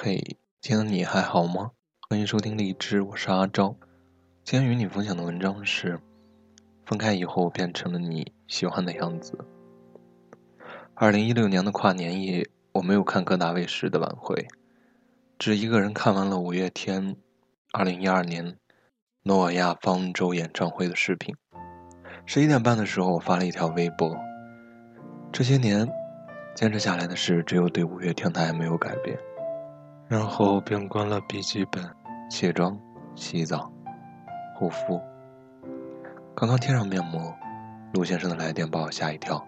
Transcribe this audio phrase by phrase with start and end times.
[0.00, 1.72] 嘿，今天你还好吗？
[2.08, 3.74] 欢迎收听荔枝，我是阿昭。
[4.44, 5.98] 今天与你分享的文章是：
[6.86, 9.36] 分开以后变成了你喜欢的样子。
[10.94, 14.46] 二零一六年的跨年夜，我没有看各大卫视的晚会，
[15.36, 17.16] 只一个人看完了五月天
[17.72, 18.56] 二零一二年
[19.24, 21.34] 诺亚方舟演唱会的视频。
[22.24, 24.16] 十一点半的时候，我发了一条微博：
[25.32, 25.88] 这些年
[26.54, 29.18] 坚持下来的事，只有对五月天的爱没有改变。
[30.08, 31.84] 然后便关了笔记本，
[32.30, 32.78] 卸妆、
[33.14, 33.70] 洗澡、
[34.56, 34.98] 护肤。
[36.34, 37.34] 刚刚贴上面膜，
[37.92, 39.46] 陆先生的来电把我吓一跳。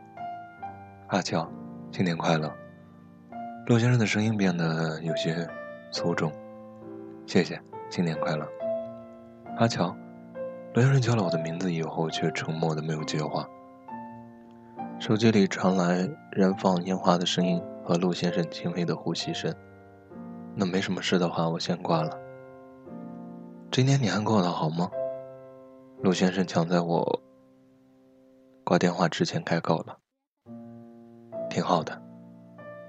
[1.06, 1.51] 阿乔，
[1.91, 2.52] 新年快乐！
[3.68, 5.48] 陆先生的声音变得有些
[5.91, 6.30] 粗重。
[7.27, 8.46] 谢谢，新年快乐。
[9.56, 9.96] 阿乔，
[10.74, 13.48] 陆先生叫了我的名字以后，却沉默的没有接话。
[14.98, 19.51] 手机里传来燃放烟花的声音和陆先生轻微的呼吸声。
[20.54, 22.18] 那没什么事的话，我先挂了。
[23.70, 24.90] 今天你还过得好吗？
[26.02, 27.23] 陆先生抢在我
[28.65, 29.98] 挂电话之前开口了。
[31.48, 32.01] 挺好的，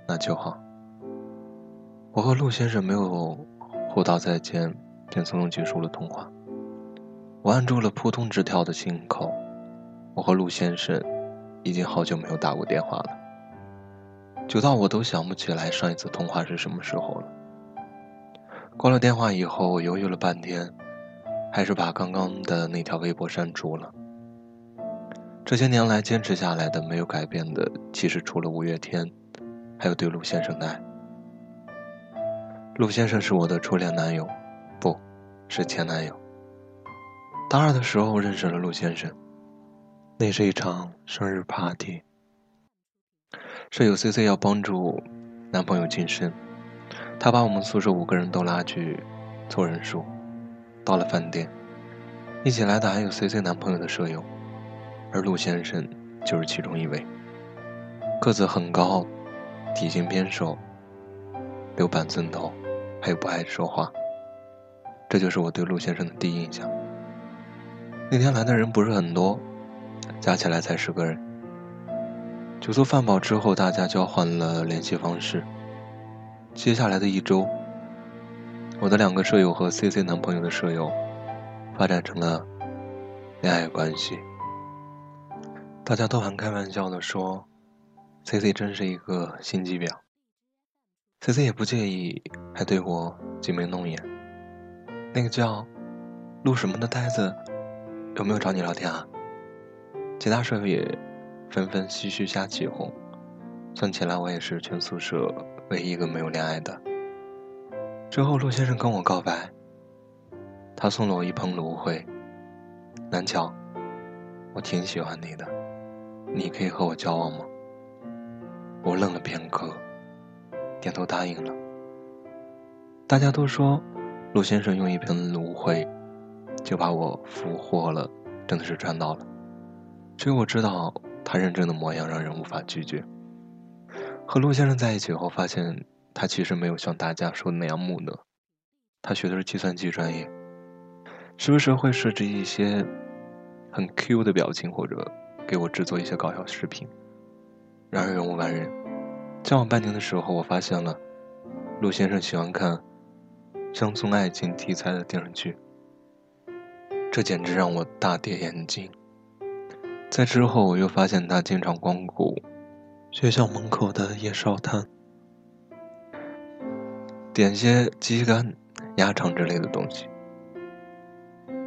[0.07, 0.57] 那就好。
[2.13, 3.37] 我和陆先生没有
[3.89, 4.75] 互道再见，
[5.09, 6.29] 便匆匆结束了通话。
[7.41, 9.31] 我按住了扑通直跳的心口。
[10.13, 11.01] 我和陆先生
[11.63, 13.09] 已经好久没有打过电话了，
[14.47, 17.27] 久到我都想不起来上一次通话是什么时候了。
[18.81, 20.67] 挂了电话以后，我犹豫了半天，
[21.53, 23.93] 还是把刚刚的那条微博删除了。
[25.45, 29.07] 这些年来坚持下来的、没有改变的，其实除了五月天，
[29.77, 30.83] 还有对陆先生的爱。
[32.77, 34.27] 陆先生是我的初恋男友，
[34.79, 34.97] 不，
[35.47, 36.19] 是前男友。
[37.51, 39.11] 大二的时候认识了陆先生，
[40.17, 42.01] 那是一场生日 party，
[43.69, 44.99] 舍友 C C 要帮助
[45.51, 46.33] 男朋友晋升。
[47.23, 48.99] 他把我们宿舍五个人都拉去
[49.47, 50.03] 凑人数，
[50.83, 51.47] 到了饭店，
[52.43, 54.23] 一起来的还有 C C 男朋友的舍友，
[55.13, 55.87] 而陆先生
[56.25, 57.05] 就是其中一位。
[58.19, 59.05] 个子很高，
[59.75, 60.57] 体型偏瘦，
[61.77, 62.51] 留板寸头，
[62.99, 63.91] 还有不爱说话。
[65.07, 66.67] 这就是我对陆先生的第一印象。
[68.09, 69.39] 那天来的人不是很多，
[70.19, 71.21] 加起来才十个人。
[72.59, 75.43] 酒足饭饱之后，大家交换了联系方式。
[76.53, 77.47] 接下来的一周，
[78.79, 80.91] 我的两个舍友和 C C 男朋友的舍友
[81.77, 82.45] 发展成了
[83.41, 84.19] 恋爱关系。
[85.83, 87.47] 大家都很开玩笑的说
[88.25, 89.89] ：“C C 真是一个心机婊。
[91.21, 92.21] ”C C 也不介意，
[92.53, 93.97] 还对我挤眉弄眼。
[95.13, 95.65] 那个叫
[96.43, 97.33] 陆什么的呆子，
[98.17, 99.07] 有没有找你聊天啊？
[100.19, 100.99] 其他舍友也
[101.49, 102.93] 纷纷嘘嘘瞎起哄。
[103.73, 105.33] 算起来，我也是全宿舍。
[105.71, 106.77] 唯一一个没有恋爱的。
[108.09, 109.49] 之后，陆先生跟我告白，
[110.75, 112.05] 他送了我一盆芦荟。
[113.09, 113.49] 南桥，
[114.53, 115.47] 我挺喜欢你的，
[116.33, 117.45] 你可以和我交往吗？
[118.83, 119.73] 我愣了片刻，
[120.81, 121.53] 点头答应了。
[123.07, 123.81] 大家都说，
[124.33, 125.87] 陆先生用一盆芦荟
[126.65, 128.09] 就把我俘获了，
[128.45, 129.25] 真的是赚到了。
[130.17, 130.93] 只有我知道，
[131.23, 133.01] 他认真的模样让人无法拒绝。
[134.33, 135.83] 和陆先生在一起后，发现
[136.13, 138.17] 他其实没有像大家说的那样木讷。
[139.01, 140.25] 他学的是计算机专业，
[141.35, 142.85] 时不时会设置一些
[143.73, 145.05] 很 Q 的表情，或者
[145.45, 146.87] 给我制作一些搞笑视频。
[147.89, 148.71] 然而人无完人，
[149.43, 150.97] 交往半年的时候，我发现了
[151.81, 152.81] 陆先生喜欢看
[153.73, 155.57] 乡村爱情题材的电视剧，
[157.11, 158.89] 这简直让我大跌眼镜。
[160.09, 162.41] 在之后，我又发现他经常光顾。
[163.11, 164.87] 学校门口的夜烧摊，
[167.33, 168.55] 点些鸡肝、
[168.95, 170.07] 鸭肠之类的东西，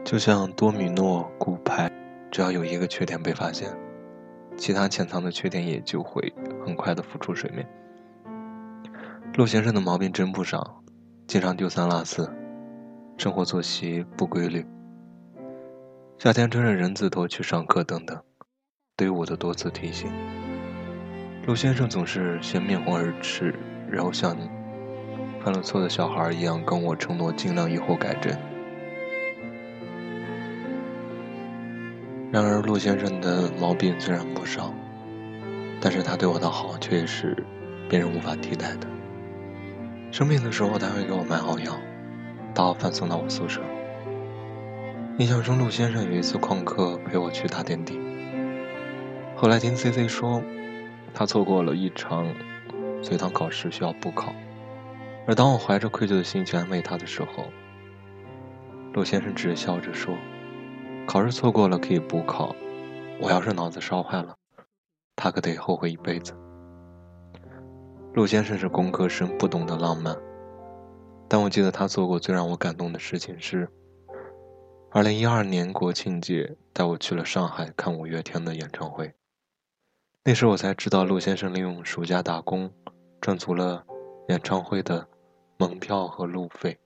[0.03, 1.93] 就像多米诺骨牌，
[2.31, 3.71] 只要有一个缺点被发现，
[4.56, 6.32] 其他潜藏的缺点也就会
[6.64, 7.69] 很快的浮出水面。
[9.35, 10.82] 陆先生的毛病真不少，
[11.26, 12.32] 经常丢三落四，
[13.19, 14.64] 生活作息不规律，
[16.17, 18.19] 夏天穿着人字拖去上课等等，
[18.96, 20.11] 对我的多次提醒。
[21.46, 23.55] 陆先生总是先面红耳赤，
[23.91, 24.35] 然后像
[25.44, 28.32] 犯了错的小孩一样跟我承诺尽量以后改正。
[32.32, 34.73] 然而，陆先生的毛病虽然不少，
[35.82, 37.37] 但是他对我的好却是
[37.91, 38.87] 别人无法替代的。
[40.11, 41.76] 生病的时候，他会给我买好药，
[42.55, 43.61] 打好饭送到我宿舍。
[45.19, 48.00] 印象中，陆先生有一次旷课陪我去打点滴，
[49.37, 50.43] 后来听 C C 说。
[51.14, 52.26] 他错过了一场
[53.00, 54.34] 随堂考试，需要补考。
[55.26, 57.44] 而当我怀着愧疚的心情安慰他的时候，
[58.93, 60.14] 陆先生只是笑着说
[61.06, 62.55] ：“考试错过了可以补考，
[63.20, 64.37] 我要是脑子烧坏了，
[65.16, 66.34] 他可得后悔一辈子。”
[68.12, 70.17] 陆先生是工科生，不懂得浪漫，
[71.28, 73.69] 但我记得他做过最让我感动的事情是，
[74.90, 79.14] 二零一二年国庆节带我去了上海看五月天的演唱会。
[80.26, 82.73] 那时我才知道，陆先生利用暑假打工，
[83.21, 83.85] 赚足了
[84.31, 85.06] 演唱会的
[85.59, 86.79] 门票和路费。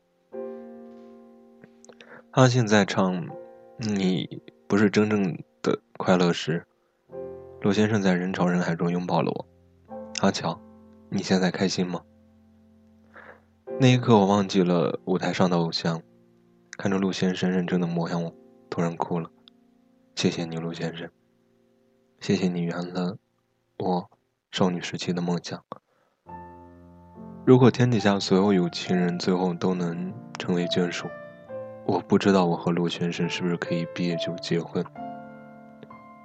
[2.32, 3.24] 阿信在唱
[3.78, 6.66] 《你不是真正的快乐》时，
[7.60, 9.46] 陆先生在人潮人海中拥抱了我。
[10.20, 10.60] 阿乔。
[11.08, 12.02] 你现在开心吗？
[13.78, 16.02] 那一刻，我忘记了舞台上的偶像，
[16.76, 18.34] 看着陆先生认真的模样，我
[18.68, 19.30] 突然哭了。
[20.16, 21.08] 谢谢你，陆先生。
[22.20, 23.16] 谢谢你圆了
[23.78, 24.10] 我
[24.50, 25.62] 少女时期的梦想。
[27.46, 31.06] 如果天底下所有有情人最后都能成为眷属，
[31.86, 34.84] 我不知道我和陆先生是不是可以毕业就结婚。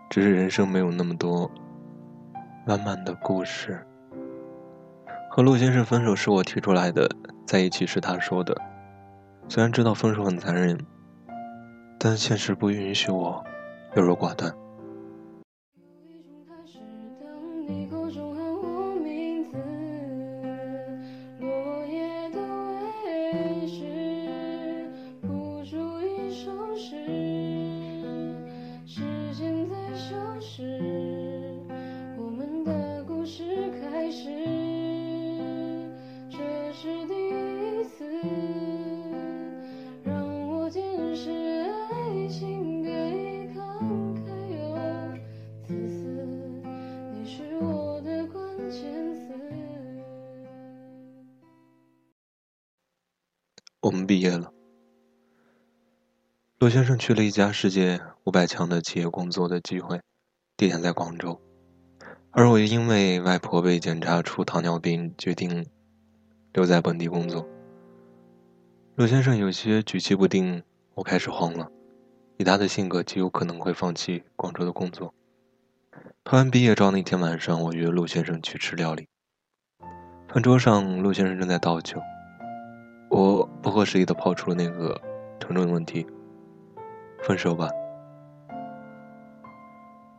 [0.09, 1.50] 只是人生没有那么多
[2.65, 3.85] 浪漫的故事。
[5.29, 7.09] 和陆先生分手是我提出来的，
[7.45, 8.59] 在一起是他说的。
[9.47, 10.77] 虽然知道分手很残忍，
[11.99, 13.44] 但现实不允许我
[13.95, 14.53] 优柔寡断。
[26.83, 26.97] 是
[28.85, 29.00] 时
[29.33, 30.62] 间在消失，
[32.18, 34.30] 我们的故事开始。
[36.30, 38.06] 这是第一次
[40.03, 43.80] 让我见识爱情可以慷
[44.18, 44.75] 慨又
[45.63, 46.27] 自私，
[47.13, 49.31] 你是我的关键词。
[53.80, 54.51] 我们毕业了。
[56.63, 60.00] 陆先生去了一家世界五百强的企业工作的机会，
[60.56, 61.42] 地点在广州，
[62.31, 65.65] 而我因为外婆被检查出糖尿病，决定
[66.54, 67.45] 留在本地工作。
[68.95, 70.63] 陆先生有些举棋不定，
[70.94, 71.69] 我开始慌了。
[72.38, 75.13] 以他的性格，极有可能会放弃广州的工作。
[76.24, 79.09] 拍完毕业照那天晚上，我约陆先生去吃料理。
[80.30, 82.00] 饭桌上，陆先生正在倒酒。
[83.09, 85.01] 我不合时宜的抛出了那个
[85.42, 86.07] 沉重的问题
[87.23, 87.69] ：“分手吧？”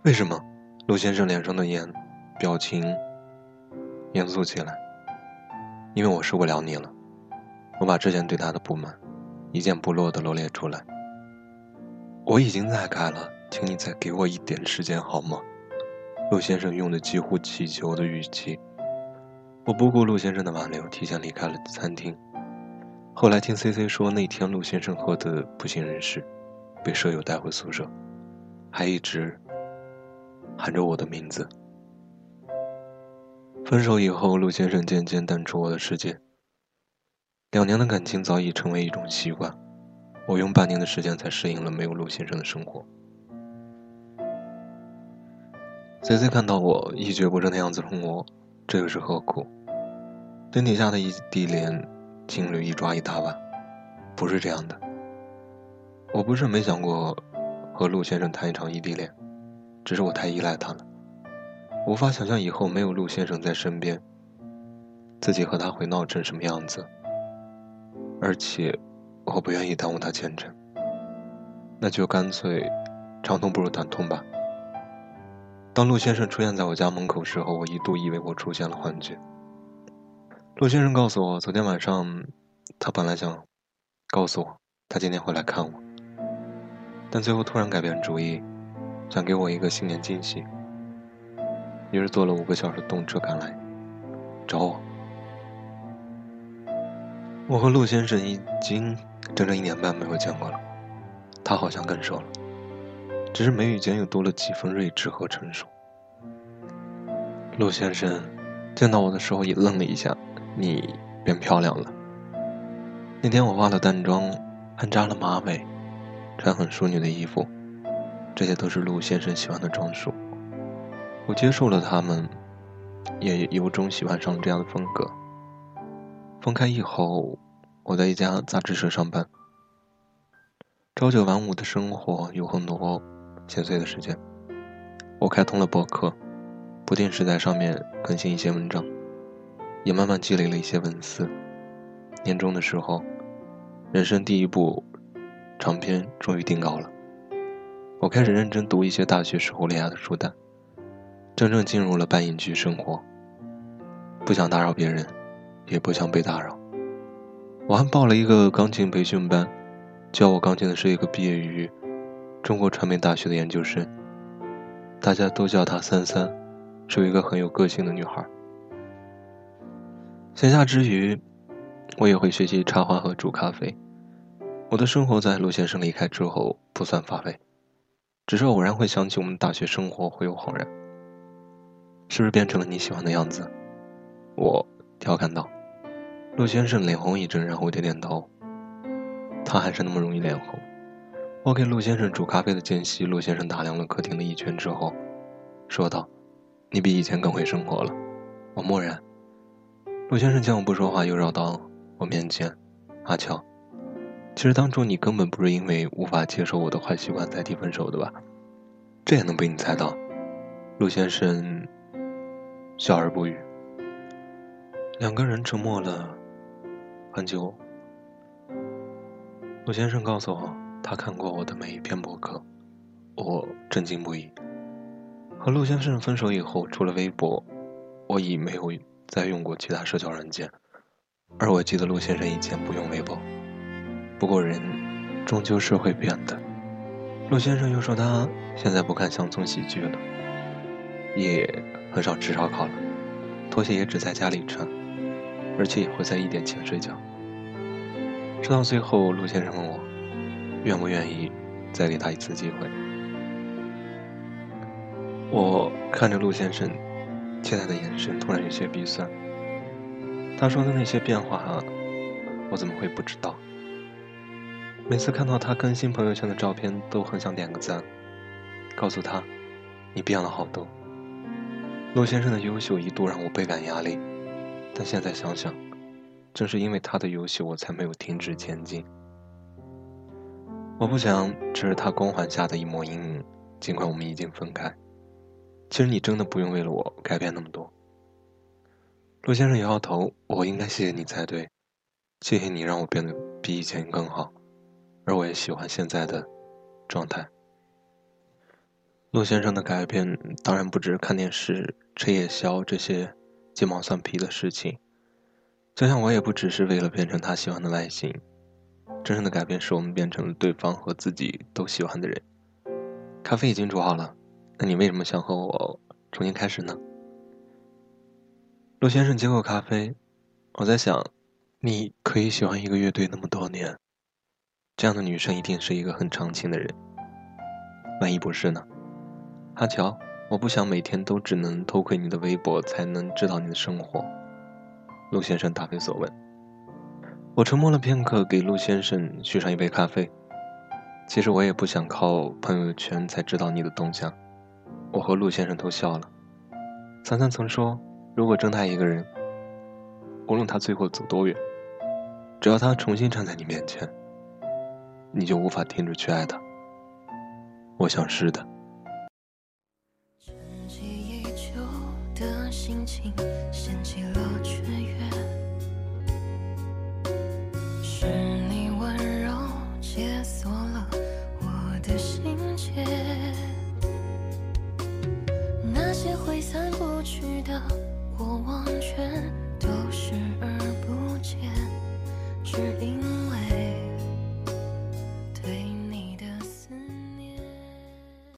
[0.04, 0.38] 为什么？
[0.86, 1.90] 陆先生脸上的眼
[2.38, 2.84] 表情
[4.12, 4.74] 严肃起来。
[5.94, 6.90] 因为我受不了你了。
[7.80, 8.92] 我把之前对他的不满
[9.52, 10.80] 一件不落的罗列出来。
[12.26, 15.40] 我已经在改了，请你再给我一点时间好吗？
[16.30, 18.58] 陆先生用的几乎乞求的语气。
[19.64, 22.16] 我不顾陆先生的挽留，提前离开了餐厅。
[23.14, 26.24] 后来听 C C 说，那天陆先生喝得不省人事，
[26.84, 27.90] 被舍友带回宿舍，
[28.70, 29.40] 还一直
[30.56, 31.48] 喊着我的名字。
[33.64, 36.20] 分手以后，陆先生渐渐淡出我的世界。
[37.52, 39.52] 两年的感情早已成为一种习惯，
[40.28, 42.84] 我用半年的时间才适应了没有陆先生的生活。
[46.02, 48.26] C C 看到我一蹶不振的样子，问我
[48.68, 49.46] 这又是何苦？
[50.52, 51.88] 天底下的异地恋。
[52.26, 53.36] 情侣一抓一大把，
[54.16, 54.80] 不是这样的。
[56.14, 57.16] 我不是没想过
[57.74, 59.12] 和陆先生谈一场异地恋，
[59.84, 60.78] 只是我太依赖他了，
[61.88, 64.00] 无法想象以后没有陆先生在身边，
[65.20, 66.86] 自己和他会闹成什么样子。
[68.22, 68.78] 而且，
[69.24, 70.54] 我不愿意耽误他前程，
[71.80, 72.64] 那就干脆
[73.20, 74.22] 长痛不如短痛吧。
[75.72, 79.18] 当陆先生出现在我家门口时候，我一度以为我出现了幻觉。
[80.58, 82.24] 陆先生告诉我，昨天晚上
[82.78, 83.42] 他本来想
[84.12, 84.56] 告诉我
[84.88, 85.72] 他今天会来看我，
[87.14, 88.42] 但最后突然改变主意，
[89.08, 90.42] 想给我一个新年惊喜，
[91.92, 93.56] 于是坐了五个小时动车赶来
[94.48, 94.80] 找我。
[97.46, 98.98] 我和陆先生已经
[99.32, 100.58] 整整一年半没有见过了，
[101.44, 102.24] 他好像更瘦了，
[103.32, 105.68] 只是眉宇间又多了几分睿智和成熟。
[107.58, 108.20] 陆先生
[108.74, 110.12] 见到我的时候也愣了一下。
[110.56, 110.92] 你
[111.24, 111.92] 变漂亮了。
[113.22, 114.32] 那天我化了淡妆，
[114.74, 115.64] 还扎了马尾，
[116.38, 117.46] 穿很淑女的衣服，
[118.34, 120.12] 这些都是陆先生喜欢的装束。
[121.26, 122.28] 我接受了他们，
[123.20, 125.10] 也由衷喜欢上了这样的风格。
[126.40, 127.38] 分开以后，
[127.82, 129.26] 我在一家杂志社上班，
[130.94, 133.02] 朝九晚五的生活有很多
[133.46, 134.16] 闲碎的时间。
[135.18, 136.12] 我开通了博客，
[136.84, 138.84] 不定时在上面更新一些文章。
[139.84, 141.28] 也慢慢积累了一些文字，
[142.24, 143.02] 年终的时候，
[143.92, 144.82] 人生第一部
[145.58, 146.90] 长篇终于定稿了。
[148.00, 150.32] 我开始认真读一些大学时候恋爱的书单，
[151.34, 153.00] 真正进入了半隐居生活。
[154.26, 155.06] 不想打扰别人，
[155.66, 156.58] 也不想被打扰。
[157.66, 159.48] 我还报了一个钢琴培训班，
[160.12, 161.70] 教我钢琴的是一个毕业于
[162.42, 163.86] 中国传媒大学的研究生，
[165.00, 166.30] 大家都叫她三三，
[166.88, 168.24] 是一个很有个性的女孩。
[170.34, 171.18] 闲暇之余，
[171.96, 173.74] 我也会学习插花和煮咖啡。
[174.70, 177.38] 我的生活在陆先生离开之后不算乏味，
[178.26, 180.66] 只是偶然会想起我们大学生活，会有恍然：
[182.08, 183.48] 是不是变成了你喜欢的样子？
[184.36, 184.66] 我
[184.98, 185.48] 调侃道。
[186.36, 188.28] 陆先生脸红一阵，然后点点头。
[189.44, 190.58] 他还是那么容易脸红。
[191.44, 194.92] 我给陆先生煮咖啡的间隙，陆先生打量了客厅的一圈之后，
[195.68, 196.08] 说道
[196.72, 197.92] ：“你比以前更会生活了。”
[198.54, 198.98] 我默然。
[200.08, 201.60] 陆先生见我不说话，又绕到
[201.98, 202.52] 我面前
[203.04, 203.40] ：“阿乔，
[204.34, 208.12] 其实当初你根本不是因为无法接受我的坏习惯才提分手的吧？
[209.04, 209.96] 这也能被你猜到？”
[210.78, 211.66] 陆先生
[212.76, 213.36] 笑而不语。
[214.98, 216.14] 两个人沉默了
[217.12, 217.54] 很久。
[219.66, 222.42] 陆先生告诉我，他看过我的每一篇博客，
[223.16, 224.30] 我震惊不已。
[225.38, 227.42] 和陆先生分手以后，除了微博，
[228.08, 228.72] 我已没有。
[229.06, 230.50] 再用过其他社交软件，
[231.38, 233.16] 而我记得陆先生以前不用微博。
[234.18, 234.60] 不过人
[235.26, 236.38] 终究是会变的。
[237.30, 239.98] 陆先生又说他现在不看乡村喜剧了，
[241.16, 242.72] 也很少吃烧烤了，
[243.50, 244.66] 拖鞋也只在家里穿，
[245.58, 246.92] 而且也会在一点前睡觉。
[248.42, 249.80] 直到最后，陆先生问我，
[250.64, 251.30] 愿不愿意
[251.72, 252.68] 再给他一次机会。
[255.30, 256.70] 我看着陆先生。
[257.42, 259.06] 期待的眼神突然有些鼻酸。
[260.38, 261.62] 他说的那些变化，
[262.50, 263.36] 我怎么会不知道？
[264.86, 267.82] 每次看到他更新朋友圈的照片，都很想点个赞，
[268.76, 269.22] 告诉他
[269.94, 270.68] ：“你变了好多。”
[271.94, 273.98] 陆先生的优秀一度让我倍感压力，
[274.74, 275.54] 但现在想想，
[276.34, 278.84] 正是因为他的优秀，我才没有停止前进。
[280.78, 283.24] 我不想只是他光环下的一抹阴影，
[283.60, 284.74] 尽管我们已经分开。
[285.70, 287.72] 其实你真的不用为了我改变那么多。
[289.22, 291.48] 陆先生摇摇头，我应该谢谢你才对，
[292.20, 294.32] 谢谢你让我变得比以前更好，
[295.04, 296.26] 而我也喜欢现在的
[296.88, 297.28] 状态。
[299.10, 303.14] 陆先生的改变当然不止看电视、吃夜宵这些
[303.54, 304.78] 鸡毛蒜皮的事情，
[305.74, 308.12] 就像我也不只是为了变成他喜欢的外形，
[309.04, 312.22] 真正的改变是我们变成了对方和自己都喜欢的人。
[313.22, 314.16] 咖啡已经煮好了。
[314.58, 315.80] 那你为什么想和我
[316.12, 316.76] 重新开始呢？
[318.80, 319.94] 陆先生接过咖啡，
[320.54, 321.04] 我在想，
[321.60, 323.78] 你可以喜欢一个乐队那么多年，
[324.76, 326.68] 这样的女生一定是一个很长情的人。
[328.00, 328.60] 万一不是呢？
[329.54, 329.96] 阿乔，
[330.28, 334.04] 我不想每天都只能偷窥你的微博才能知道你的生活。
[335.12, 336.12] 陆先生答非所问。
[337.36, 340.10] 我沉默了片刻，给陆先生续上一杯咖啡。
[341.06, 344.12] 其实我也不想靠朋友圈才知道你的动向。
[344.92, 346.00] 我和陆先生都笑了。
[347.04, 347.78] 三三曾说
[348.16, 349.06] ：“如果真爱一个人，
[350.26, 351.36] 无论他最后走多远，
[352.40, 353.88] 只要他重新站在你面前，
[355.14, 356.40] 你就无法停止去爱他。”
[357.78, 358.44] 我想是的。
[360.26, 361.56] 过往全
[362.24, 362.82] 都视而
[363.62, 365.13] 不见，只因。